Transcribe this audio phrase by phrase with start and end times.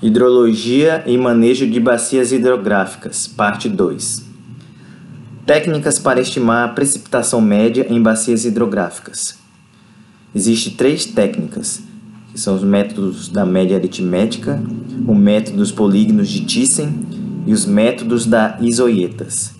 [0.00, 4.24] Hidrologia e manejo de bacias hidrográficas, parte 2.
[5.44, 9.36] Técnicas para estimar a precipitação média em bacias hidrográficas.
[10.32, 11.82] Existem três técnicas,
[12.30, 14.62] que são os métodos da média aritmética,
[15.04, 16.94] o método dos polígonos de Thyssen
[17.44, 19.56] e os métodos da isoietas.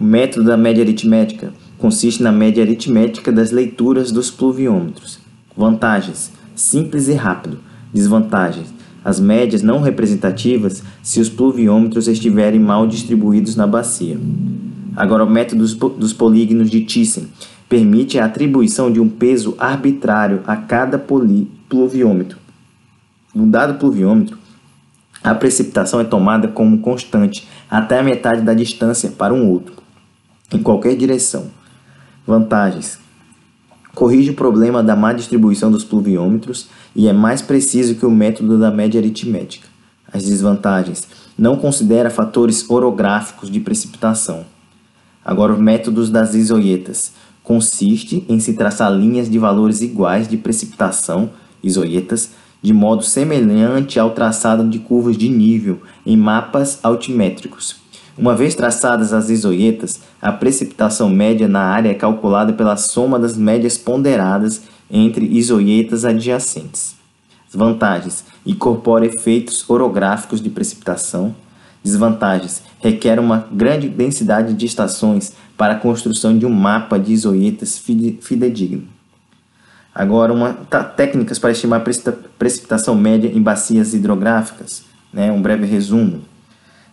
[0.00, 5.18] O método da média aritmética consiste na média aritmética das leituras dos pluviômetros.
[5.56, 7.58] Vantagens: simples e rápido.
[7.92, 8.72] Desvantagens:
[9.04, 14.18] as médias não representativas se os pluviômetros estiverem mal distribuídos na bacia.
[14.94, 15.64] Agora, o método
[15.96, 17.28] dos polígonos de Thyssen
[17.68, 22.38] permite a atribuição de um peso arbitrário a cada pluviômetro.
[23.34, 24.36] No dado pluviômetro,
[25.24, 29.74] a precipitação é tomada como constante até a metade da distância para um outro,
[30.52, 31.46] em qualquer direção.
[32.26, 32.98] Vantagens:
[33.94, 38.58] corrige o problema da má distribuição dos pluviômetros e é mais preciso que o método
[38.58, 39.68] da média aritmética.
[40.12, 44.44] As desvantagens: não considera fatores orográficos de precipitação.
[45.24, 51.30] Agora, os métodos das isoietas consiste em se traçar linhas de valores iguais de precipitação,
[51.62, 57.81] isoietas, de modo semelhante ao traçado de curvas de nível em mapas altimétricos.
[58.16, 63.36] Uma vez traçadas as isoietas, a precipitação média na área é calculada pela soma das
[63.36, 66.94] médias ponderadas entre isoietas adjacentes.
[67.50, 71.34] Vantagens: incorpora efeitos orográficos de precipitação.
[71.82, 77.78] Desvantagens: requer uma grande densidade de estações para a construção de um mapa de isoietas
[77.78, 78.84] fidedigno.
[79.94, 81.84] Agora, uma, tá, técnicas para estimar
[82.38, 84.84] precipitação média em bacias hidrográficas.
[85.12, 85.30] Né?
[85.30, 86.22] Um breve resumo.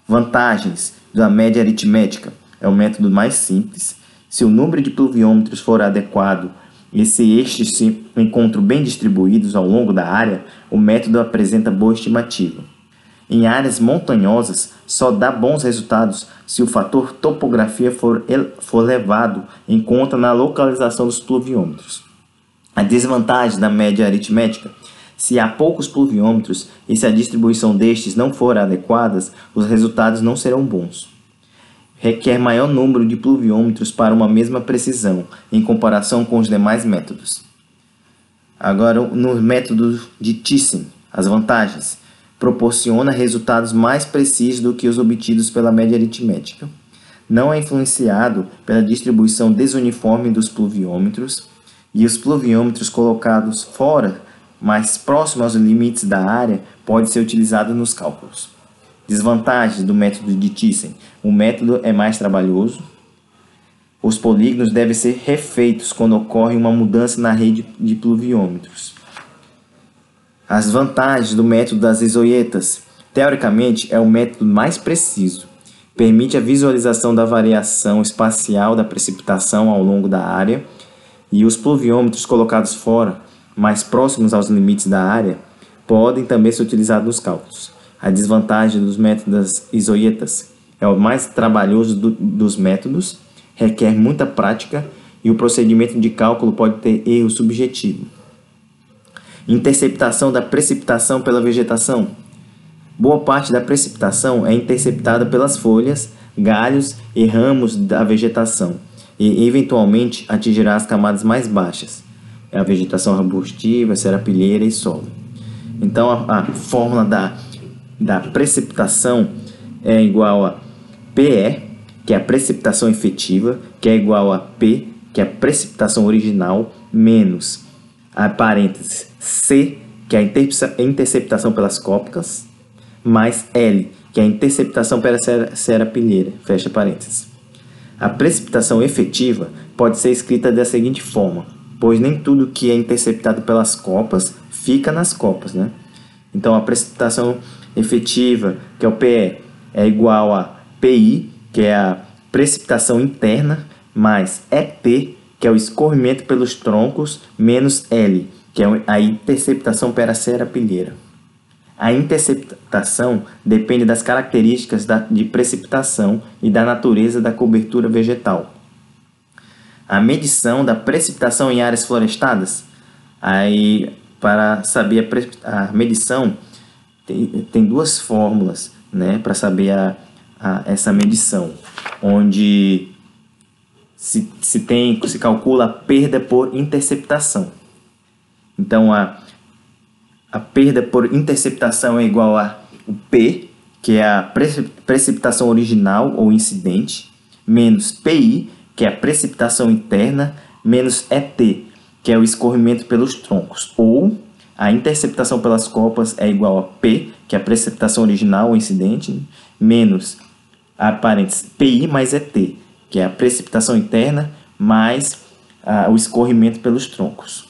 [0.06, 3.98] Vantagens da média aritmética é o método mais simples.
[4.30, 6.52] Se o número de pluviômetros for adequado
[6.92, 11.94] e se estes se encontram bem distribuídos ao longo da área, o método apresenta boa
[11.94, 12.64] estimativa.
[13.30, 18.24] Em áreas montanhosas, só dá bons resultados se o fator topografia for,
[18.60, 22.04] for levado em conta na localização dos pluviômetros.
[22.76, 24.72] A desvantagem da média aritmética
[25.20, 29.20] se há poucos pluviômetros e se a distribuição destes não for adequada,
[29.54, 31.10] os resultados não serão bons.
[31.98, 37.44] Requer maior número de pluviômetros para uma mesma precisão, em comparação com os demais métodos.
[38.58, 41.98] Agora, no método de Thyssen, as vantagens.
[42.40, 46.70] Proporciona resultados mais precisos do que os obtidos pela média aritmética.
[47.30, 51.50] Não é influenciado pela distribuição desuniforme dos pluviômetros
[51.94, 54.29] e os pluviômetros colocados fora
[54.62, 58.50] mais próximo aos limites da área pode ser utilizado nos cálculos.
[59.08, 60.96] Desvantagens do método de Thyssen.
[61.24, 62.84] O método é mais trabalhoso.
[64.02, 68.94] Os polígonos devem ser refeitos quando ocorre uma mudança na rede de pluviômetros.
[70.48, 72.84] As vantagens do método das isoietas.
[73.14, 75.48] Teoricamente, é o método mais preciso.
[75.96, 80.64] Permite a visualização da variação espacial da precipitação ao longo da área
[81.32, 83.22] e os pluviômetros colocados fora
[83.60, 85.38] mais próximos aos limites da área
[85.86, 87.72] podem também ser utilizados nos cálculos.
[88.02, 93.20] A desvantagem dos métodos isoietas é o mais trabalhoso do, dos métodos,
[93.56, 94.86] requer muita prática
[95.22, 98.06] e o procedimento de cálculo pode ter erro subjetivo.
[99.46, 102.08] Interceptação da precipitação pela vegetação.
[102.98, 108.76] Boa parte da precipitação é interceptada pelas folhas, galhos e ramos da vegetação
[109.20, 112.08] e, eventualmente, atingirá as camadas mais baixas
[112.52, 115.08] é a vegetação arbustiva, serapilheira e solo.
[115.82, 117.38] Então a, a fórmula da,
[118.00, 119.30] da precipitação
[119.84, 120.60] é igual a
[121.16, 121.62] PE,
[122.06, 126.74] que é a precipitação efetiva, que é igual a P, que é a precipitação original,
[126.92, 127.64] menos
[128.16, 129.78] a parênteses C,
[130.08, 132.48] que é a interceptação pelas cópicas,
[133.04, 135.18] mais L, que é a interceptação pela
[135.54, 137.28] serapilheira, fecha parênteses.
[138.00, 141.46] A precipitação efetiva pode ser escrita da seguinte forma:
[141.80, 145.72] pois nem tudo que é interceptado pelas copas fica nas copas, né?
[146.36, 147.38] Então a precipitação
[147.76, 149.38] efetiva, que é o PE,
[149.74, 151.98] é igual a PI, que é a
[152.32, 153.66] precipitação interna,
[153.96, 154.84] mais ET,
[155.40, 160.94] que é o escorrimento pelos troncos, menos L, que é a interceptação pela serapilheira.
[161.78, 168.59] A interceptação depende das características de precipitação e da natureza da cobertura vegetal
[169.90, 172.64] a medição da precipitação em áreas florestadas.
[173.20, 175.10] Aí, para saber
[175.44, 176.38] a, a medição,
[177.08, 179.98] tem, tem, duas fórmulas né, para saber a,
[180.40, 181.56] a, essa medição,
[182.04, 182.90] onde
[183.98, 187.52] se, se, tem, se calcula a perda por interceptação.
[188.58, 189.18] Então, a,
[190.32, 193.50] a perda por interceptação é igual a o P,
[193.82, 194.24] que é a
[194.86, 197.12] precipitação original ou incidente,
[197.46, 201.38] menos PI, que é a precipitação interna, menos ET,
[202.02, 204.18] que é o escorrimento pelos troncos, ou
[204.58, 209.22] a interceptação pelas copas é igual a P, que é a precipitação original ou incidente,
[209.60, 210.18] menos
[210.78, 212.32] a parênteses PI mais ET,
[212.90, 215.26] que é a precipitação interna mais
[215.90, 217.50] o escorrimento pelos troncos.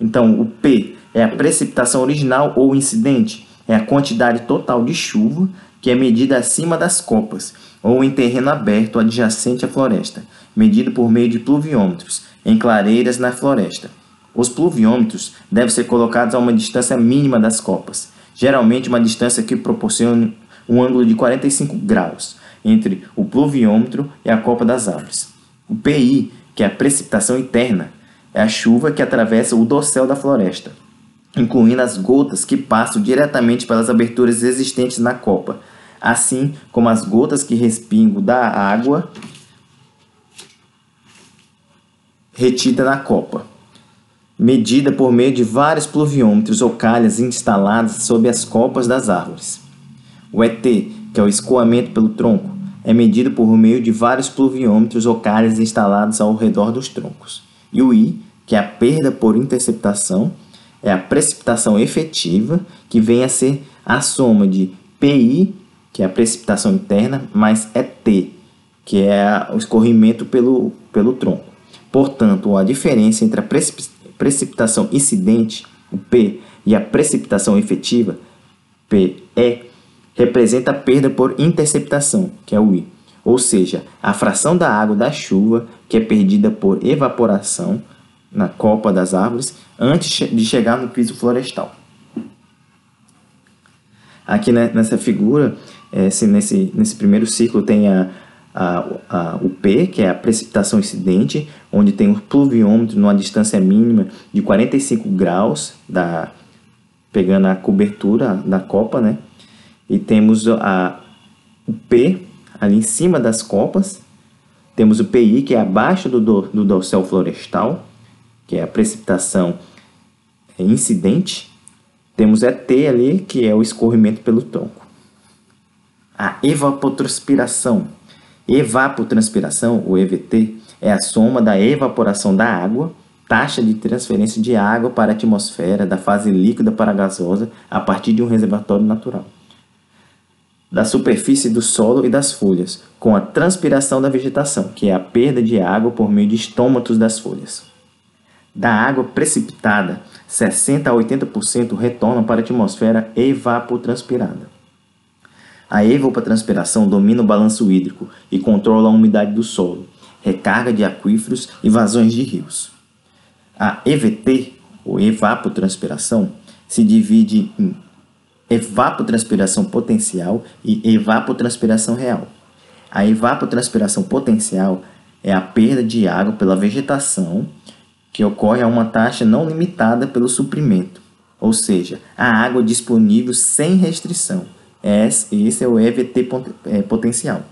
[0.00, 5.48] Então, o P é a precipitação original ou incidente, é a quantidade total de chuva
[5.80, 7.52] que é medida acima das copas
[7.82, 10.24] ou em terreno aberto adjacente à floresta,
[10.56, 13.90] medido por meio de pluviômetros em clareiras na floresta.
[14.34, 19.56] Os pluviômetros devem ser colocados a uma distância mínima das copas, geralmente uma distância que
[19.56, 20.36] proporcione
[20.68, 25.28] um ângulo de 45 graus entre o pluviômetro e a copa das árvores.
[25.68, 27.90] O PI, que é a precipitação interna,
[28.34, 30.72] é a chuva que atravessa o dossel da floresta,
[31.36, 35.60] incluindo as gotas que passam diretamente pelas aberturas existentes na copa,
[36.00, 39.10] assim como as gotas que respingam da água
[42.36, 43.46] retida na copa,
[44.38, 49.60] medida por meio de vários pluviômetros ou calhas instaladas sob as copas das árvores.
[50.30, 52.50] O ET, que é o escoamento pelo tronco,
[52.84, 57.42] é medido por meio de vários pluviômetros ou calhas instalados ao redor dos troncos.
[57.72, 60.30] E o I, que é a perda por interceptação,
[60.82, 65.54] é a precipitação efetiva, que vem a ser a soma de PI,
[65.90, 68.06] que é a precipitação interna, mais ET,
[68.84, 71.55] que é o escorrimento pelo, pelo tronco.
[71.96, 73.44] Portanto, a diferença entre a
[74.18, 78.18] precipitação incidente, o P, e a precipitação efetiva,
[78.86, 79.70] PE,
[80.14, 82.86] representa a perda por interceptação, que é o I,
[83.24, 87.82] ou seja, a fração da água da chuva que é perdida por evaporação
[88.30, 91.74] na copa das árvores antes de chegar no piso florestal.
[94.26, 95.56] Aqui nessa figura,
[95.90, 98.10] esse, nesse, nesse primeiro ciclo tem a,
[99.42, 104.40] o P, que é a precipitação incidente, onde tem o pluviômetro numa distância mínima de
[104.40, 106.30] 45 graus, da,
[107.12, 109.18] pegando a cobertura da copa, né?
[109.88, 111.00] E temos a,
[111.66, 112.22] o P
[112.60, 114.00] ali em cima das copas,
[114.74, 117.86] temos o PI, que é abaixo do, do, do dorsal florestal,
[118.46, 119.58] que é a precipitação
[120.58, 121.50] incidente.
[122.14, 124.86] Temos ET ali, que é o escorrimento pelo tronco.
[126.18, 127.88] A evapotranspiração,
[128.48, 132.92] Evapotranspiração, o EVT, é a soma da evaporação da água,
[133.28, 137.80] taxa de transferência de água para a atmosfera da fase líquida para a gasosa a
[137.80, 139.24] partir de um reservatório natural.
[140.70, 145.00] Da superfície do solo e das folhas, com a transpiração da vegetação, que é a
[145.00, 147.64] perda de água por meio de estômatos das folhas.
[148.54, 154.55] Da água precipitada, 60 a 80% retornam para a atmosfera evapotranspirada.
[155.68, 159.88] A evapotranspiração domina o balanço hídrico e controla a umidade do solo,
[160.22, 162.70] recarga de aquíferos e vazões de rios.
[163.58, 164.54] A EVT,
[164.84, 166.32] ou evapotranspiração,
[166.68, 167.76] se divide em
[168.48, 172.28] evapotranspiração potencial e evapotranspiração real.
[172.88, 174.82] A evapotranspiração potencial
[175.22, 177.48] é a perda de água pela vegetação
[178.12, 181.02] que ocorre a uma taxa não limitada pelo suprimento,
[181.40, 186.28] ou seja, a água disponível sem restrição esse é o EVT
[186.66, 187.42] é, potencial.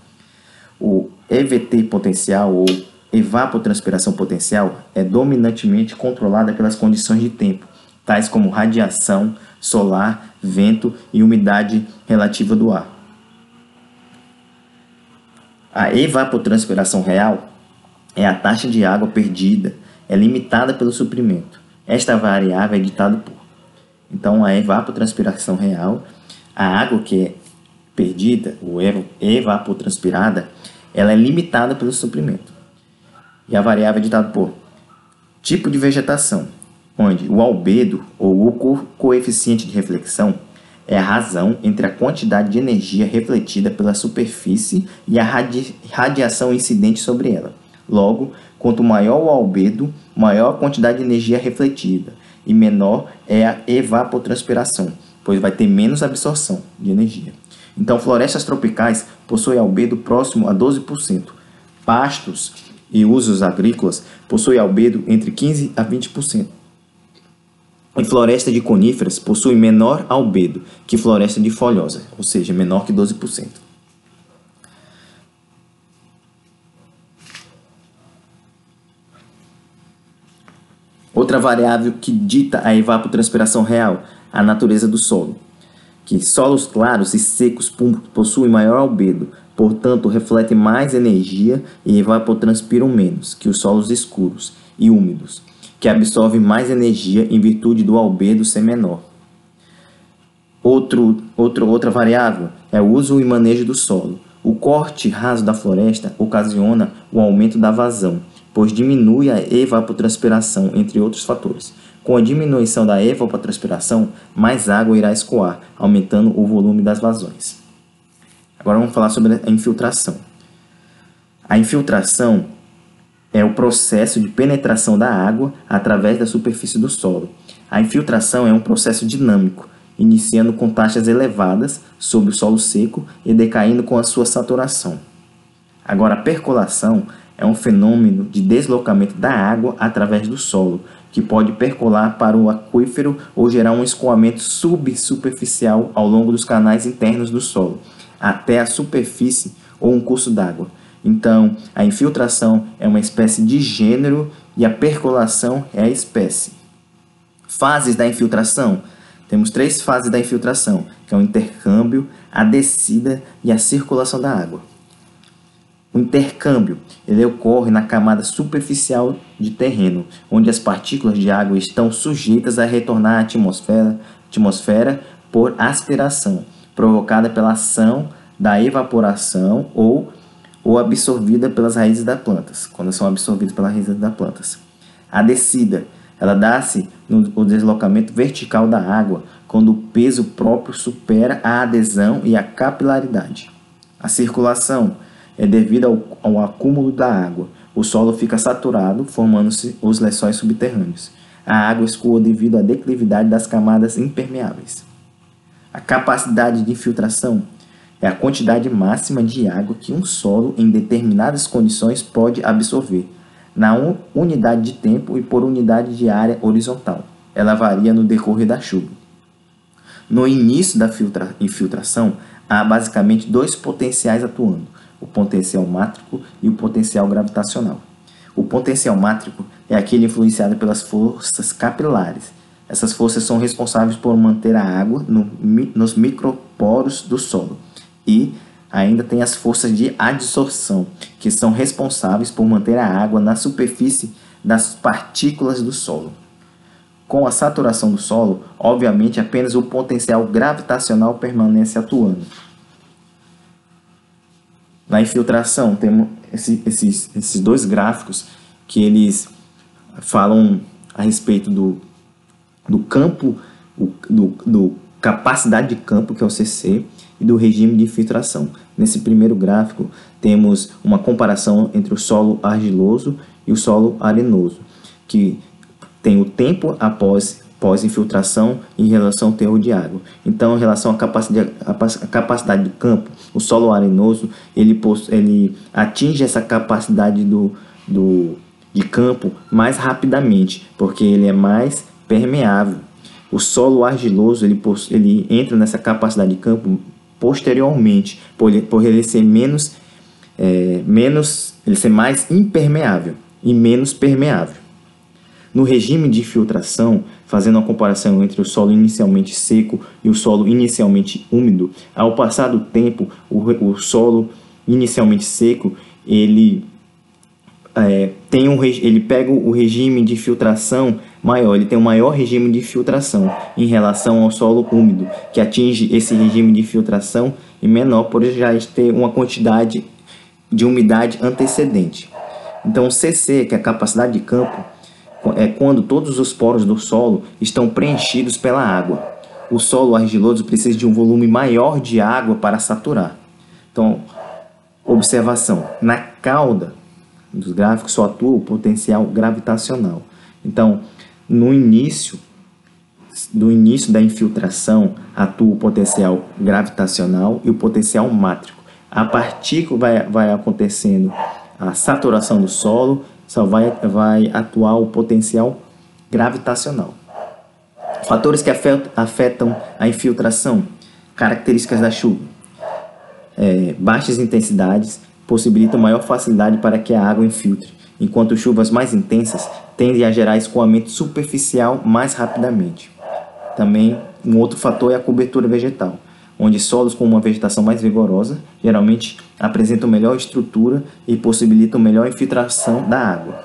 [0.79, 2.65] O EVT potencial ou
[3.11, 7.65] evapotranspiração potencial é dominantemente controlada pelas condições de tempo,
[8.05, 12.87] tais como radiação solar, vento e umidade relativa do ar.
[15.73, 17.49] A evapotranspiração real
[18.15, 19.75] é a taxa de água perdida,
[20.07, 21.59] é limitada pelo suprimento.
[21.87, 23.33] Esta variável é ditada por.
[24.11, 26.03] Então, a evapotranspiração real
[26.55, 27.33] a água que é
[27.95, 28.79] perdida, ou
[29.21, 30.49] evapotranspirada,
[30.93, 32.53] ela é limitada pelo suprimento.
[33.47, 34.53] E a variável é ditada por
[35.41, 36.47] tipo de vegetação,
[36.97, 40.35] onde o albedo ou o co coeficiente de reflexão
[40.87, 46.53] é a razão entre a quantidade de energia refletida pela superfície e a radi radiação
[46.53, 47.53] incidente sobre ela.
[47.87, 52.13] Logo, quanto maior o albedo, maior a quantidade de energia refletida
[52.45, 54.91] e menor é a evapotranspiração,
[55.25, 57.33] pois vai ter menos absorção de energia.
[57.75, 61.23] Então, florestas tropicais possuem albedo próximo a 12%.
[61.83, 62.53] Pastos
[62.91, 66.45] e usos agrícolas possuem albedo entre 15% a 20%.
[67.97, 72.93] E floresta de coníferas possui menor albedo que floresta de folhosa, ou seja, menor que
[72.93, 73.47] 12%.
[81.13, 84.03] Outra variável que dita a evapotranspiração real
[84.35, 85.37] a natureza do solo.
[86.05, 87.73] que solos claros e secos
[88.13, 94.91] possuem maior albedo, portanto refletem mais energia e evapotranspiram menos que os solos escuros e
[94.91, 95.41] úmidos,
[95.79, 99.01] que absorvem mais energia em virtude do albedo ser menor.
[100.61, 104.19] Outro, outro, outra variável é o uso e manejo do solo.
[104.43, 108.21] O corte raso da floresta ocasiona o aumento da vazão,
[108.53, 111.73] pois diminui a evapotranspiração, entre outros fatores.
[112.05, 117.57] Com a diminuição da evapotranspiração, mais água irá escoar, aumentando o volume das vazões.
[118.59, 120.17] Agora vamos falar sobre a infiltração.
[121.49, 122.45] A infiltração
[123.33, 127.31] é o processo de penetração da água através da superfície do solo.
[127.71, 133.33] A infiltração é um processo dinâmico, iniciando com taxas elevadas sobre o solo seco e
[133.33, 134.99] decaindo com a sua saturação.
[135.83, 137.07] Agora, a percolação
[137.37, 140.81] é um fenômeno de deslocamento da água através do solo,
[141.15, 146.85] que pode percolar para o aquífero ou gerar um escoamento subsuperficial ao longo dos canais
[146.85, 147.79] internos do solo,
[148.19, 150.67] até a superfície ou um curso d'água.
[151.05, 156.51] Então, a infiltração é uma espécie de gênero e a percolação é a espécie.
[157.47, 158.81] Fases da infiltração.
[159.29, 164.33] Temos três fases da infiltração, que é o intercâmbio, a descida e a circulação da
[164.33, 164.59] água.
[165.95, 171.89] O intercâmbio ele ocorre na camada superficial de terreno, onde as partículas de água estão
[171.89, 173.97] sujeitas a retornar à atmosfera,
[174.27, 174.99] atmosfera
[175.31, 176.43] por aspiração,
[176.75, 180.11] provocada pela ação da evaporação ou,
[180.65, 184.59] ou absorvida pelas raízes das plantas, quando são absorvidas pelas raízes das plantas.
[185.09, 185.85] A descida,
[186.19, 192.35] ela dá-se no deslocamento vertical da água, quando o peso próprio supera a adesão e
[192.35, 193.49] a capilaridade.
[193.97, 194.97] A circulação,
[195.37, 197.47] é devido ao, ao acúmulo da água.
[197.73, 201.11] O solo fica saturado, formando-se os lençóis subterrâneos.
[201.45, 204.83] A água escoa devido à declividade das camadas impermeáveis.
[205.73, 207.43] A capacidade de infiltração
[208.01, 213.09] é a quantidade máxima de água que um solo, em determinadas condições, pode absorver,
[213.55, 213.75] na
[214.13, 217.03] unidade de tempo e por unidade de área horizontal.
[217.33, 218.87] Ela varia no decorrer da chuva.
[220.09, 220.89] No início da
[221.39, 222.13] infiltração,
[222.49, 224.67] há basicamente dois potenciais atuando
[225.05, 227.79] o potencial mátrico e o potencial gravitacional.
[228.35, 232.33] O potencial mátrico é aquele influenciado pelas forças capilares.
[232.67, 235.29] Essas forças são responsáveis por manter a água no,
[235.75, 237.57] nos microporos do solo.
[238.05, 238.33] E
[238.71, 240.87] ainda tem as forças de adsorção,
[241.19, 246.11] que são responsáveis por manter a água na superfície das partículas do solo.
[247.07, 252.25] Com a saturação do solo, obviamente apenas o potencial gravitacional permanece atuando.
[254.87, 258.27] Na infiltração, temos esse, esses, esses dois gráficos
[258.67, 259.27] que eles
[259.99, 260.61] falam
[260.93, 261.81] a respeito do,
[262.67, 263.37] do campo,
[263.77, 266.83] do, do capacidade de campo, que é o CC,
[267.19, 268.49] e do regime de infiltração.
[268.77, 269.89] Nesse primeiro gráfico,
[270.19, 274.59] temos uma comparação entre o solo argiloso e o solo arenoso,
[275.07, 275.39] que
[276.01, 279.99] tem o tempo após pós-infiltração em relação ao teor de água.
[280.23, 281.73] Então, em relação à capacidade, à
[282.05, 284.79] capacidade do campo, o solo arenoso ele,
[285.09, 287.53] ele atinge essa capacidade do,
[287.87, 288.35] do,
[288.71, 292.77] de campo mais rapidamente, porque ele é mais permeável.
[293.31, 296.79] O solo argiloso ele, ele entra nessa capacidade de campo
[297.19, 299.71] posteriormente, por por ele ser menos,
[300.37, 304.64] é, menos, ele ser mais impermeável e menos permeável.
[305.55, 310.45] No regime de filtração, fazendo uma comparação entre o solo inicialmente seco e o solo
[310.49, 314.29] inicialmente úmido, ao passar do tempo, o, o solo
[314.67, 315.71] inicialmente seco
[316.05, 316.65] ele
[317.73, 322.51] é, tem um, ele pega o regime de filtração maior, ele tem um maior regime
[322.51, 328.03] de filtração em relação ao solo úmido, que atinge esse regime de filtração e menor
[328.03, 329.85] por já ter uma quantidade
[330.51, 332.09] de umidade antecedente.
[332.65, 334.74] Então, CC, que é a capacidade de campo,
[335.35, 339.03] é quando todos os poros do solo estão preenchidos pela água.
[339.49, 343.15] O solo argiloso precisa de um volume maior de água para saturar.
[343.71, 344.01] Então,
[344.83, 346.73] observação: na cauda
[347.31, 350.01] dos gráficos só atua o potencial gravitacional.
[350.43, 350.81] Então,
[351.27, 352.19] no início
[353.33, 358.61] do início da infiltração atua o potencial gravitacional e o potencial mátrico.
[358.91, 359.05] A
[359.41, 361.11] que vai, vai acontecendo
[361.59, 365.59] a saturação do solo, só vai, vai atuar o potencial
[366.11, 366.93] gravitacional.
[368.07, 370.63] Fatores que afetam a infiltração,
[371.15, 372.23] características da chuva.
[373.37, 379.49] É, baixas intensidades possibilitam maior facilidade para que a água infiltre, enquanto chuvas mais intensas
[379.75, 382.91] tendem a gerar escoamento superficial mais rapidamente.
[383.57, 385.99] Também Um outro fator é a cobertura vegetal,
[386.39, 392.87] onde solos com uma vegetação mais vigorosa geralmente apresentam melhor estrutura e possibilitam melhor infiltração
[392.87, 393.43] da água.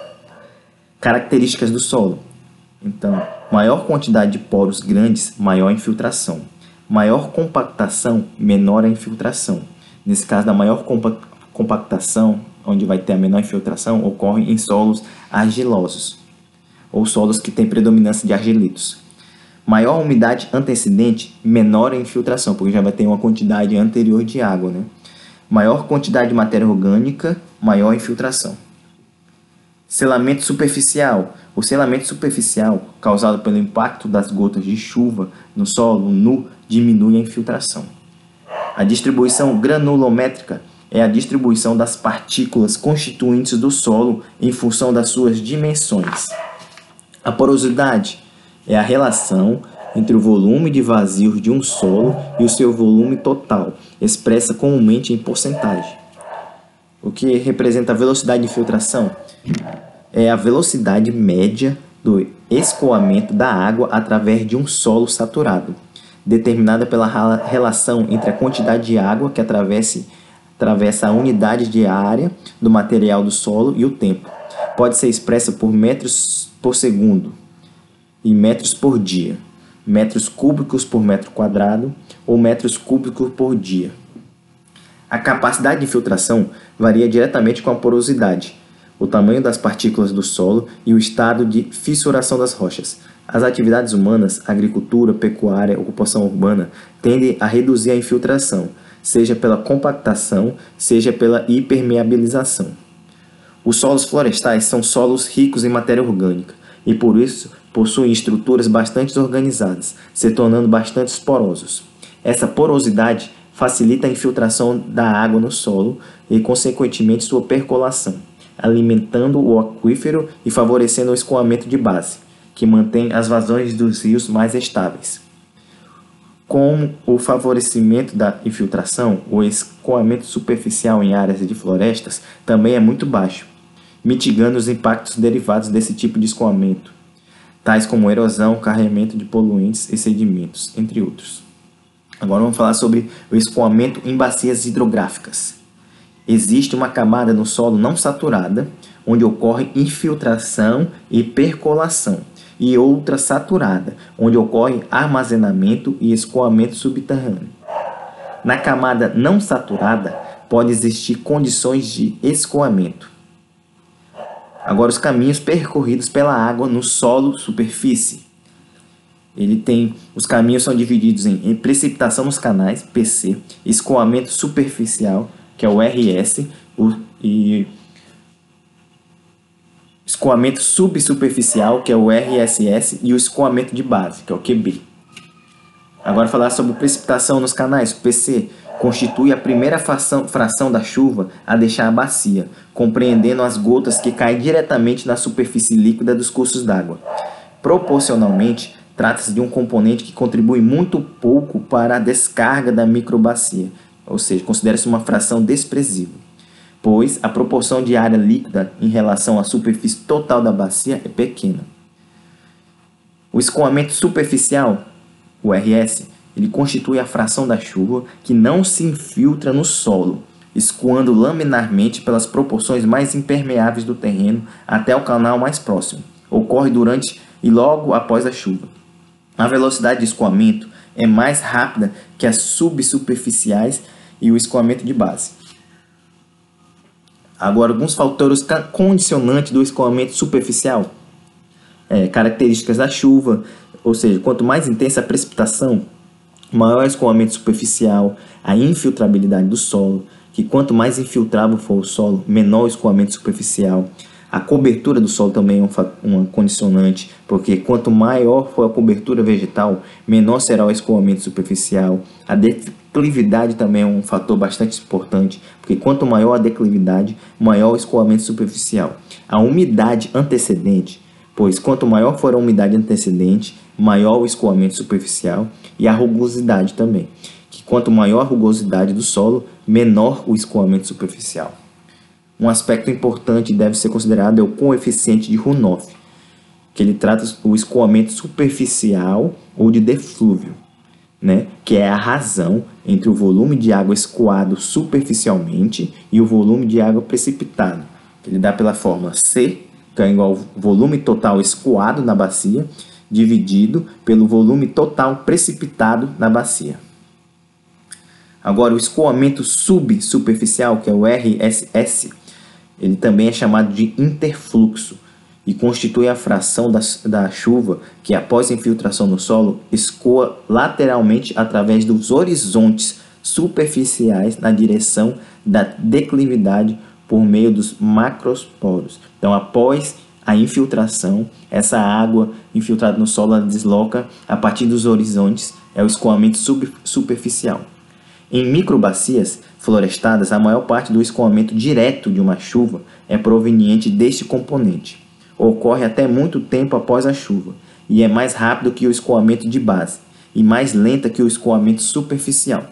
[1.01, 2.19] Características do solo.
[2.85, 6.43] Então, maior quantidade de poros grandes, maior infiltração.
[6.89, 9.63] Maior compactação, menor a infiltração.
[10.05, 10.85] Nesse caso, da maior
[11.53, 16.19] compactação, onde vai ter a menor infiltração, ocorre em solos argilosos
[16.93, 18.99] ou solos que têm predominância de argilitos.
[19.71, 24.69] Maior umidade antecedente, menor a infiltração, porque já vai ter uma quantidade anterior de água.
[24.69, 24.83] Né?
[25.49, 28.57] Maior quantidade de matéria orgânica, maior infiltração.
[29.87, 31.37] Selamento superficial.
[31.55, 37.21] O selamento superficial, causado pelo impacto das gotas de chuva no solo nu, diminui a
[37.21, 37.85] infiltração.
[38.77, 45.39] A distribuição granulométrica é a distribuição das partículas constituintes do solo em função das suas
[45.41, 46.27] dimensões.
[47.23, 48.19] A porosidade
[48.67, 49.61] é a relação
[49.95, 55.13] entre o volume de vazios de um solo e o seu volume total, expressa comumente
[55.13, 55.99] em porcentagem.
[57.03, 59.11] O que representa a velocidade de filtração
[60.13, 65.75] é a velocidade média do escoamento da água através de um solo saturado,
[66.25, 70.01] determinada pela relação entre a quantidade de água que atravessa,
[70.57, 74.29] atravessa a unidade de área do material do solo e o tempo.
[74.77, 77.40] Pode ser expressa por metros por segundo
[78.25, 79.37] e metros por dia,
[79.87, 81.95] metros cúbicos por metro quadrado
[82.27, 83.91] ou metros cúbicos por dia.
[85.09, 88.57] A capacidade de filtração varia diretamente com a porosidade,
[88.99, 92.99] o tamanho das partículas do solo e o estado de fissuração das rochas.
[93.27, 98.69] As atividades humanas, agricultura, pecuária, ocupação urbana, tendem a reduzir a infiltração,
[99.03, 102.73] seja pela compactação, seja pela hipermeabilização.
[103.65, 109.19] Os solos florestais são solos ricos em matéria orgânica e por isso possuem estruturas bastante
[109.19, 111.83] organizadas, se tornando bastante porosos.
[112.23, 115.99] Essa porosidade facilita a infiltração da água no solo
[116.31, 118.17] e, consequentemente, sua percolação,
[118.57, 122.19] alimentando o aquífero e favorecendo o escoamento de base,
[122.55, 125.21] que mantém as vazões dos rios mais estáveis.
[126.49, 133.07] Com o favorecimento da infiltração, o escoamento superficial em áreas de florestas também é muito
[133.07, 133.47] baixo,
[134.05, 136.93] mitigando os impactos derivados desse tipo de escoamento,
[137.63, 141.43] tais como erosão, carregamento de poluentes e sedimentos, entre outros.
[142.21, 145.55] Agora vamos falar sobre o escoamento em bacias hidrográficas.
[146.29, 148.69] Existe uma camada no solo não saturada,
[149.07, 152.21] onde ocorre infiltração e percolação,
[152.59, 157.49] e outra saturada, onde ocorre armazenamento e escoamento subterrâneo.
[158.45, 160.11] Na camada não saturada,
[160.49, 163.10] pode existir condições de escoamento,
[164.65, 168.27] Agora, os caminhos percorridos pela água no solo superfície.
[169.37, 175.65] Ele tem os caminhos são divididos em, em precipitação nos canais, PC, escoamento superficial, que
[175.65, 176.47] é o RS,
[176.77, 176.93] o,
[177.23, 177.67] e
[180.05, 184.83] escoamento subsuperficial, que é o RSS, e o escoamento de base, que é o QB.
[186.05, 188.49] Agora falar sobre precipitação nos canais, PC,
[188.81, 194.39] constitui a primeira fração, da chuva a deixar a bacia, compreendendo as gotas que caem
[194.39, 196.99] diretamente na superfície líquida dos cursos d'água.
[197.61, 203.69] Proporcionalmente, trata-se de um componente que contribui muito pouco para a descarga da microbacia,
[204.07, 206.15] ou seja, considera-se uma fração desprezível,
[206.81, 211.61] pois a proporção de área líquida em relação à superfície total da bacia é pequena.
[213.31, 214.87] O escoamento superficial,
[215.43, 216.09] o RS,
[216.41, 220.23] ele constitui a fração da chuva que não se infiltra no solo,
[220.55, 226.03] escoando laminarmente pelas proporções mais impermeáveis do terreno até o canal mais próximo.
[226.31, 228.67] Ocorre durante e logo após a chuva.
[229.37, 233.83] A velocidade de escoamento é mais rápida que as subsuperficiais
[234.19, 235.33] e o escoamento de base.
[237.39, 240.91] Agora, alguns fatores condicionantes do escoamento superficial.
[241.87, 243.45] É, características da chuva,
[243.85, 245.85] ou seja, quanto mais intensa a precipitação,
[246.53, 252.65] maior escoamento superficial, a infiltrabilidade do solo, que quanto mais infiltrável for o solo, menor
[252.65, 253.89] o escoamento superficial.
[254.31, 255.69] A cobertura do solo também é um,
[256.05, 262.01] uma condicionante, porque quanto maior for a cobertura vegetal, menor será o escoamento superficial.
[262.29, 267.77] A declividade também é um fator bastante importante, porque quanto maior a declividade, maior o
[267.77, 268.99] escoamento superficial.
[269.29, 271.03] A umidade antecedente,
[271.35, 277.09] pois quanto maior for a umidade antecedente, maior o escoamento superficial e a rugosidade também,
[277.51, 281.55] que quanto maior a rugosidade do solo, menor o escoamento superficial.
[282.39, 285.95] Um aspecto importante deve ser considerado é o coeficiente de runoff,
[286.75, 290.55] que ele trata o escoamento superficial ou de deflúvio.
[291.23, 296.65] né, que é a razão entre o volume de água escoado superficialmente e o volume
[296.65, 297.83] de água precipitado.
[298.27, 299.59] Ele dá pela fórmula C,
[299.95, 302.67] que é igual ao volume total escoado na bacia,
[303.11, 306.79] dividido pelo volume total precipitado na bacia.
[308.43, 312.11] Agora, o escoamento subsuperficial, que é o RSS,
[312.81, 314.97] ele também é chamado de interfluxo
[315.47, 321.85] e constitui a fração da, da chuva que, após infiltração no solo, escoa lateralmente através
[321.85, 329.01] dos horizontes superficiais na direção da declividade por meio dos macrosporos.
[329.19, 335.55] Então, após a infiltração, essa água infiltrada no solo ela desloca a partir dos horizontes,
[335.75, 337.63] é o escoamento sub, superficial.
[338.31, 344.25] Em microbacias florestadas, a maior parte do escoamento direto de uma chuva é proveniente deste
[344.25, 345.05] componente.
[345.37, 347.55] Ocorre até muito tempo após a chuva
[347.89, 349.99] e é mais rápido que o escoamento de base
[350.35, 352.71] e mais lenta que o escoamento superficial.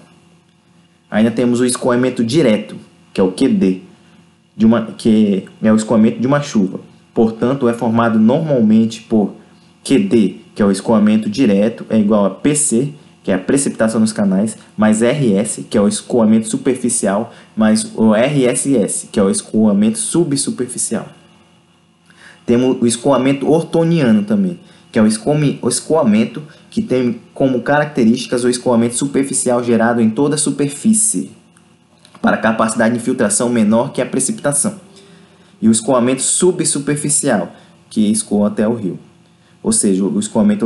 [1.10, 2.76] Ainda temos o escoamento direto,
[3.12, 3.82] que é o QD,
[4.56, 6.80] de uma, que é o escoamento de uma chuva.
[7.14, 9.34] Portanto, é formado normalmente por
[9.84, 12.92] QD, que é o escoamento direto, é igual a PC,
[13.22, 18.14] que é a precipitação nos canais, mais RS, que é o escoamento superficial, mais o
[18.14, 21.06] RSS, que é o escoamento subsuperficial.
[22.46, 24.58] Temos o escoamento ortoniano também,
[24.90, 25.06] que é o
[25.68, 31.30] escoamento que tem como características o escoamento superficial gerado em toda a superfície,
[32.22, 34.80] para capacidade de infiltração menor que a precipitação.
[35.60, 37.52] E o escoamento subsuperficial,
[37.90, 38.98] que escoa até o rio.
[39.62, 40.64] Ou seja, o escoamento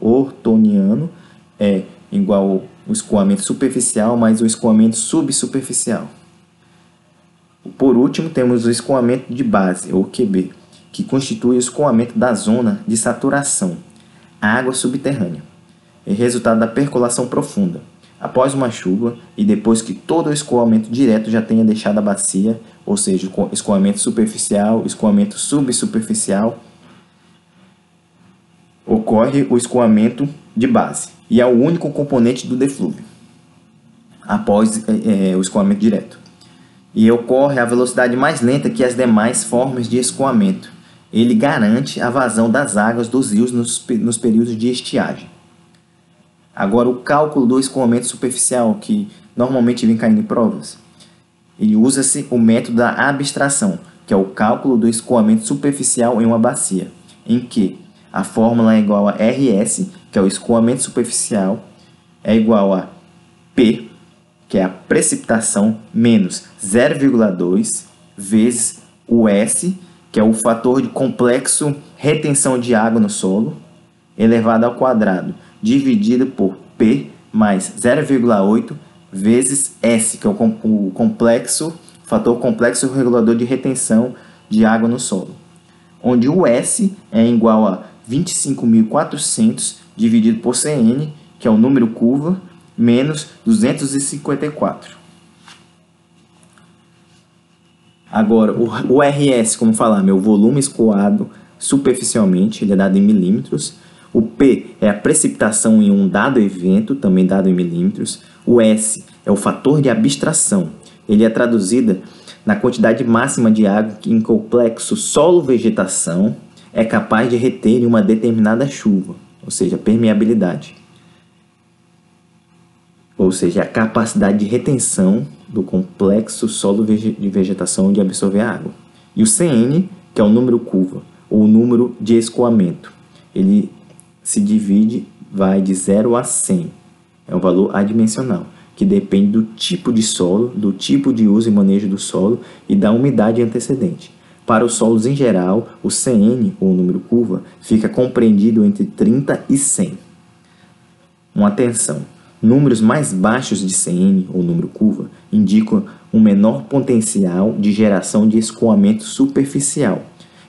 [0.00, 1.10] ortoniano
[1.58, 6.08] é igual o escoamento superficial mais o escoamento subsuperficial.
[7.78, 10.50] Por último, temos o escoamento de base, ou QB,
[10.90, 13.76] que constitui o escoamento da zona de saturação,
[14.40, 15.42] água subterrânea,
[16.04, 17.80] é resultado da percolação profunda.
[18.20, 22.60] Após uma chuva e depois que todo o escoamento direto já tenha deixado a bacia,
[22.84, 26.58] ou seja, escoamento superficial, escoamento subsuperficial,
[28.86, 33.04] ocorre o escoamento de base e é o único componente do deflúvio
[34.22, 36.18] após é, é, o escoamento direto.
[36.94, 40.70] E ocorre a velocidade mais lenta que as demais formas de escoamento.
[41.12, 45.28] Ele garante a vazão das águas dos rios nos, nos períodos de estiagem.
[46.54, 50.78] Agora, o cálculo do escoamento superficial, que normalmente vem caindo em provas,
[51.62, 56.38] ele usa-se o método da abstração, que é o cálculo do escoamento superficial em uma
[56.38, 56.90] bacia,
[57.24, 57.78] em que
[58.12, 61.64] a fórmula é igual a RS, que é o escoamento superficial,
[62.24, 62.88] é igual a
[63.54, 63.88] P,
[64.48, 67.84] que é a precipitação, menos 0,2
[68.18, 69.78] vezes o S,
[70.10, 73.56] que é o fator de complexo retenção de água no solo,
[74.18, 78.74] elevado ao quadrado, dividido por P mais 0,8
[79.12, 84.14] vezes S, que é o complexo, fator complexo regulador de retenção
[84.48, 85.36] de água no solo,
[86.02, 92.40] onde o S é igual a 25.400 dividido por Cn, que é o número curva,
[92.76, 94.96] menos 254.
[98.10, 103.76] Agora, o, RS, como falar, meu volume escoado superficialmente, ele é dado em milímetros.
[104.12, 108.22] O P é a precipitação em um dado evento, também dado em milímetros.
[108.44, 110.70] O S é o fator de abstração.
[111.08, 112.00] Ele é traduzida
[112.44, 116.36] na quantidade máxima de água que em complexo solo-vegetação
[116.72, 120.74] é capaz de reter em uma determinada chuva, ou seja, permeabilidade.
[123.16, 128.72] Ou seja, a capacidade de retenção do complexo solo de vegetação de absorver a água.
[129.14, 132.92] E o CN, que é o número curva, ou o número de escoamento.
[133.34, 133.70] Ele
[134.22, 136.81] se divide, vai de 0 a 100.
[137.32, 138.44] É um valor adimensional,
[138.76, 142.76] que depende do tipo de solo, do tipo de uso e manejo do solo e
[142.76, 144.12] da umidade antecedente.
[144.44, 149.56] Para os solos em geral, o CN, ou número curva, fica compreendido entre 30 e
[149.56, 149.96] 100.
[151.34, 152.02] Uma atenção:
[152.42, 158.36] números mais baixos de CN, ou número curva, indicam um menor potencial de geração de
[158.36, 160.02] escoamento superficial,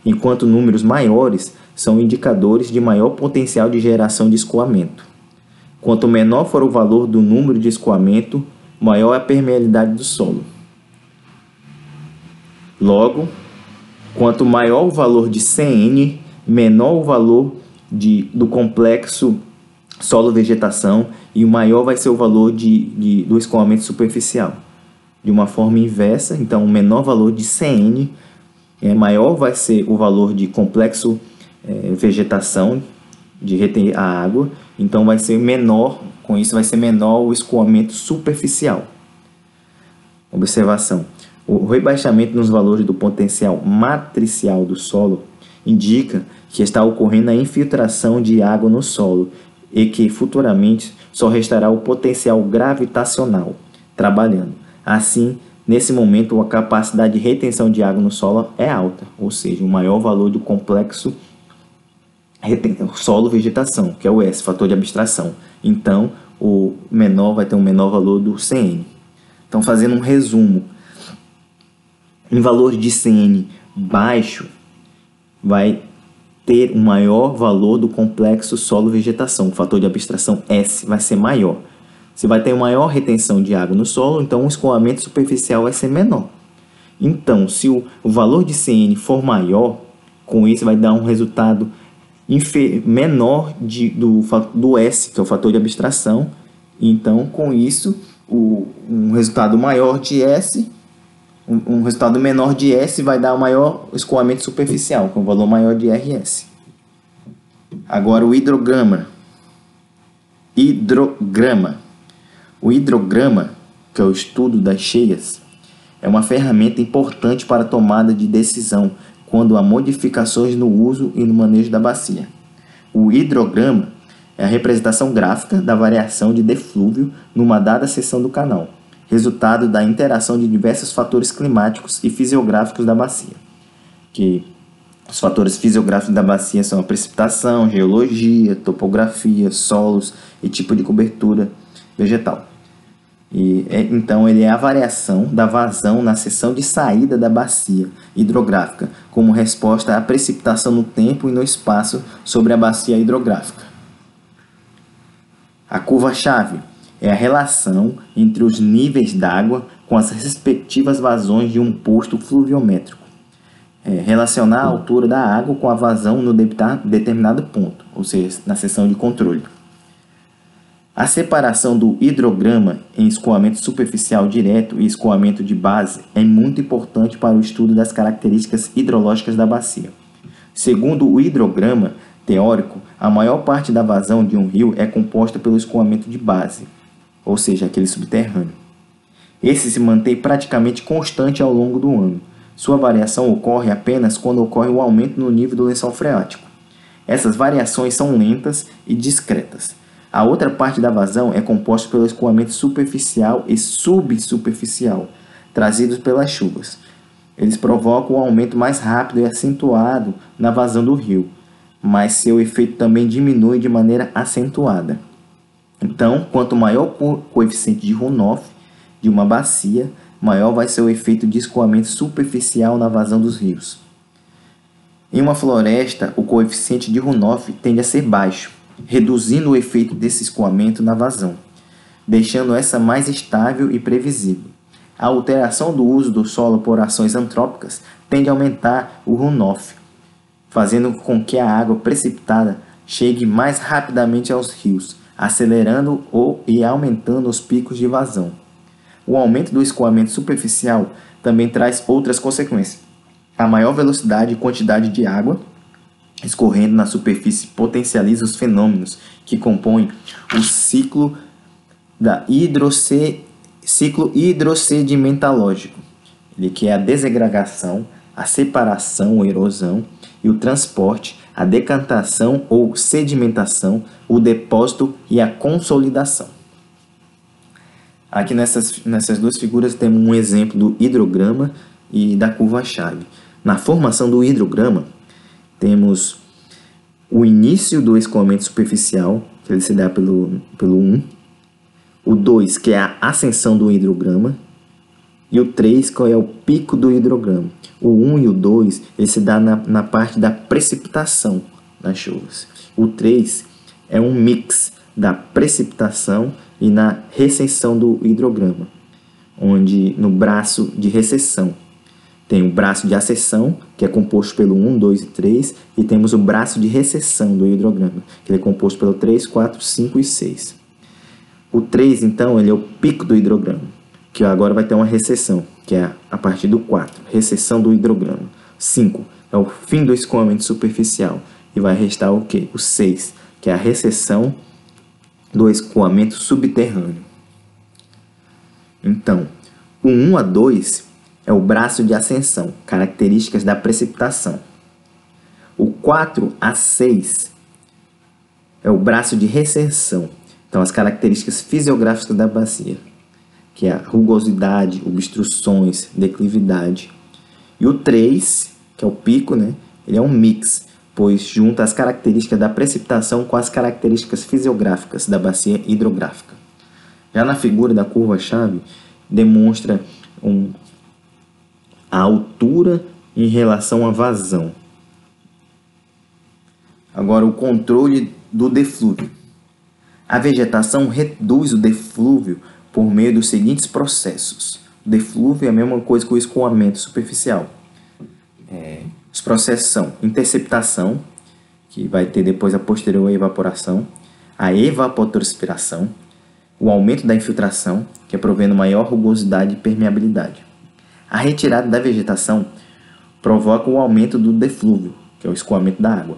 [0.05, 5.12] enquanto números maiores são indicadores de maior potencial de geração de escoamento.
[5.83, 8.41] Quanto menor for o valor do número de escoamento,
[8.79, 10.41] maior é a permeabilidade do solo.
[12.79, 13.27] Logo,
[14.15, 17.55] quanto maior o valor de CN, menor o valor
[17.91, 19.37] de, do complexo
[19.99, 24.55] solo-vegetação e o maior vai ser o valor de, de, do escoamento superficial.
[25.21, 28.09] De uma forma inversa, então o menor valor de CN,
[28.81, 31.19] é, maior vai ser o valor de complexo
[31.67, 32.81] é, vegetação,
[33.41, 37.91] de reter a água, então vai ser menor Com isso vai ser menor o escoamento
[37.91, 38.87] superficial.
[40.31, 41.05] Observação.
[41.45, 45.23] O rebaixamento nos valores do potencial matricial do solo
[45.65, 49.29] indica que está ocorrendo a infiltração de água no solo
[49.71, 53.55] e que futuramente só restará o potencial gravitacional
[53.95, 54.53] trabalhando.
[54.85, 59.63] Assim, nesse momento, a capacidade de retenção de água no solo é alta, ou seja,
[59.63, 61.13] o maior valor do complexo
[62.95, 65.35] solo-vegetação, que é o S, fator de abstração.
[65.63, 68.85] Então, o menor vai ter um menor valor do CN.
[69.47, 70.63] Então, fazendo um resumo,
[72.31, 74.47] em valor de CN baixo,
[75.43, 75.81] vai
[76.45, 79.49] ter um maior valor do complexo solo-vegetação.
[79.49, 81.57] O fator de abstração S vai ser maior.
[82.13, 85.87] Você vai ter maior retenção de água no solo, então o escoamento superficial vai ser
[85.87, 86.27] menor.
[86.99, 89.77] Então, se o, o valor de CN for maior,
[90.25, 91.71] com isso vai dar um resultado
[92.85, 94.21] menor de, do,
[94.53, 96.31] do S, que é o fator de abstração.
[96.79, 97.95] Então, com isso,
[98.27, 100.69] o, um resultado maior de S,
[101.47, 105.45] um, um resultado menor de S vai dar o maior escoamento superficial, com o valor
[105.45, 106.45] maior de RS.
[107.87, 109.07] Agora o hidrograma.
[110.55, 111.79] Hidrograma.
[112.61, 113.51] O hidrograma,
[113.93, 115.41] que é o estudo das cheias,
[116.01, 118.91] é uma ferramenta importante para a tomada de decisão
[119.33, 122.27] quando há modificações no uso e no manejo da bacia.
[122.93, 123.87] O hidrograma
[124.37, 128.69] é a representação gráfica da variação de deflúvio numa dada seção do canal,
[129.09, 133.33] resultado da interação de diversos fatores climáticos e fisiográficos da bacia.
[134.13, 134.45] Que
[135.09, 141.49] os fatores fisiográficos da bacia são a precipitação, geologia, topografia, solos e tipo de cobertura
[141.97, 142.52] vegetal.
[143.33, 147.89] E, é, então, ele é a variação da vazão na seção de saída da bacia
[148.15, 153.63] hidrográfica, como resposta à precipitação no tempo e no espaço sobre a bacia hidrográfica.
[155.67, 156.59] A curva-chave
[157.01, 163.01] é a relação entre os níveis d'água com as respectivas vazões de um posto fluviométrico.
[163.83, 168.55] É, relacionar a altura da água com a vazão no determinado ponto, ou seja, na
[168.55, 169.41] seção de controle.
[170.95, 177.17] A separação do hidrograma em escoamento superficial direto e escoamento de base é muito importante
[177.17, 179.89] para o estudo das características hidrológicas da bacia.
[180.53, 181.95] Segundo o hidrograma
[182.27, 186.67] teórico, a maior parte da vazão de um rio é composta pelo escoamento de base,
[187.25, 188.53] ou seja, aquele subterrâneo.
[189.41, 192.21] Esse se mantém praticamente constante ao longo do ano.
[192.55, 196.47] Sua variação ocorre apenas quando ocorre o aumento no nível do lençol freático.
[197.07, 199.81] Essas variações são lentas e discretas
[200.13, 205.07] a outra parte da vazão é composta pelo escoamento superficial e subsuperficial,
[205.51, 206.77] trazidos pelas chuvas.
[207.35, 211.27] Eles provocam um aumento mais rápido e acentuado na vazão do rio,
[211.81, 214.99] mas seu efeito também diminui de maneira acentuada.
[215.81, 218.43] Então, quanto maior o coeficiente de runoff
[219.01, 223.79] de uma bacia, maior vai ser o efeito de escoamento superficial na vazão dos rios.
[225.11, 228.51] Em uma floresta, o coeficiente de runoff tende a ser baixo,
[228.85, 231.35] reduzindo o efeito desse escoamento na vazão,
[232.07, 234.51] deixando essa mais estável e previsível.
[234.97, 239.75] A alteração do uso do solo por ações antrópicas tende a aumentar o runoff,
[240.49, 247.29] fazendo com que a água precipitada chegue mais rapidamente aos rios, acelerando ou e aumentando
[247.29, 248.31] os picos de vazão.
[249.05, 252.81] O aumento do escoamento superficial também traz outras consequências.
[253.37, 255.39] A maior velocidade e quantidade de água
[256.23, 259.89] escorrendo na superfície potencializa os fenômenos que compõem
[260.35, 261.17] o ciclo
[261.99, 263.21] da hidroce,
[263.61, 265.79] ciclo hidrossedimentalógico,
[266.37, 269.85] ele que é a desagregação, a separação ou erosão
[270.23, 276.27] e o transporte, a decantação ou sedimentação, o depósito e a consolidação.
[278.11, 281.51] Aqui nessas, nessas duas figuras temos um exemplo do hidrograma
[281.91, 283.07] e da curva-chave.
[283.43, 284.85] Na formação do hidrograma,
[285.63, 286.17] temos
[287.09, 291.01] o início do escoamento superficial, que ele se dá pelo, pelo 1.
[292.03, 294.35] O 2, que é a ascensão do hidrograma.
[295.31, 297.49] E o 3, que é o pico do hidrograma.
[297.79, 301.41] O 1 e o 2, ele se dá na, na parte da precipitação
[301.79, 302.45] das chuvas.
[302.75, 303.45] O 3
[303.87, 308.67] é um mix da precipitação e na recessão do hidrograma,
[309.39, 311.55] onde no braço de recessão
[312.27, 316.13] tem o braço de acessão, que é composto pelo 1, 2 e 3, e temos
[316.13, 320.55] o braço de recessão do hidrograma, que é composto pelo 3, 4, 5 e 6.
[321.51, 323.61] O 3, então, ele é o pico do hidrograma,
[324.11, 328.29] que agora vai ter uma recessão, que é a partir do 4, recessão do hidrograma.
[328.57, 331.21] 5 é o fim do escoamento superficial,
[331.55, 332.47] e vai restar o quê?
[332.53, 334.33] O 6, que é a recessão
[335.33, 337.03] do escoamento subterrâneo.
[338.83, 339.27] Então,
[339.83, 340.92] o 1 a 2
[341.25, 344.39] é o braço de ascensão, características da precipitação.
[345.57, 347.31] O 4 a 6
[348.63, 350.09] é o braço de recessão,
[350.49, 352.77] então as características fisiográficas da bacia,
[353.53, 356.91] que é a rugosidade, obstruções, declividade.
[357.59, 359.53] E o 3, que é o pico, né?
[359.87, 365.19] Ele é um mix, pois junta as características da precipitação com as características fisiográficas da
[365.19, 366.33] bacia hidrográfica.
[367.13, 368.59] Já na figura da curva-chave,
[369.09, 369.79] demonstra
[370.21, 370.49] um,
[371.93, 372.83] a altura
[373.15, 374.51] em relação à vazão.
[376.91, 379.11] Agora, o controle do deflúvio.
[380.09, 384.59] A vegetação reduz o deflúvio por meio dos seguintes processos.
[384.83, 387.47] O deflúvio é a mesma coisa que o escoamento superficial.
[388.51, 388.81] É,
[389.13, 390.99] os processos são interceptação,
[391.69, 393.87] que vai ter depois a posterior evaporação,
[394.35, 395.89] a evapotranspiração,
[396.59, 400.52] o aumento da infiltração, que é provendo maior rugosidade e permeabilidade.
[401.13, 402.47] A retirada da vegetação
[403.21, 406.17] provoca o aumento do deflúvio, que é o escoamento da água.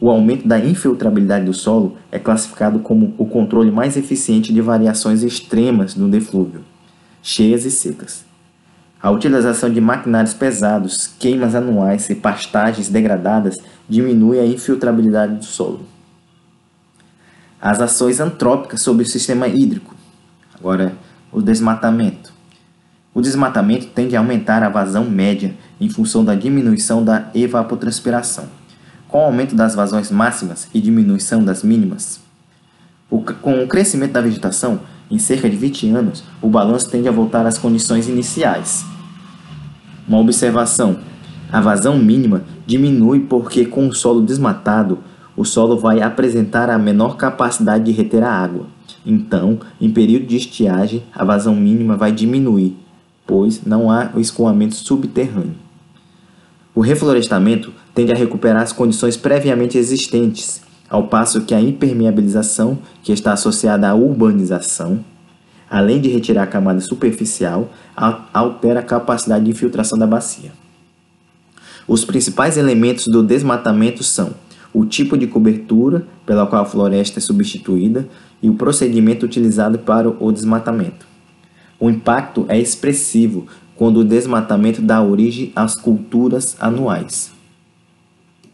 [0.00, 5.24] O aumento da infiltrabilidade do solo é classificado como o controle mais eficiente de variações
[5.24, 6.60] extremas no deflúvio,
[7.20, 8.24] cheias e secas.
[9.02, 13.56] A utilização de maquinários pesados, queimas anuais e pastagens degradadas
[13.88, 15.80] diminui a infiltrabilidade do solo.
[17.60, 19.96] As ações antrópicas sobre o sistema hídrico.
[20.54, 20.92] Agora,
[21.32, 22.37] o desmatamento.
[23.14, 28.44] O desmatamento tende a aumentar a vazão média em função da diminuição da evapotranspiração,
[29.08, 32.20] com o aumento das vazões máximas e diminuição das mínimas.
[33.10, 37.12] O, com o crescimento da vegetação, em cerca de 20 anos, o balanço tende a
[37.12, 38.84] voltar às condições iniciais.
[40.06, 40.98] Uma observação:
[41.50, 44.98] a vazão mínima diminui porque, com o solo desmatado,
[45.34, 48.66] o solo vai apresentar a menor capacidade de reter a água.
[49.06, 52.76] Então, em período de estiagem, a vazão mínima vai diminuir,
[53.28, 55.54] pois não há o escoamento subterrâneo.
[56.74, 63.12] O reflorestamento tende a recuperar as condições previamente existentes, ao passo que a impermeabilização, que
[63.12, 65.04] está associada à urbanização,
[65.68, 67.70] além de retirar a camada superficial,
[68.32, 70.50] altera a capacidade de infiltração da bacia.
[71.86, 74.32] Os principais elementos do desmatamento são
[74.72, 78.08] o tipo de cobertura pela qual a floresta é substituída
[78.42, 81.06] e o procedimento utilizado para o desmatamento.
[81.80, 87.37] O impacto é expressivo quando o desmatamento dá origem às culturas anuais.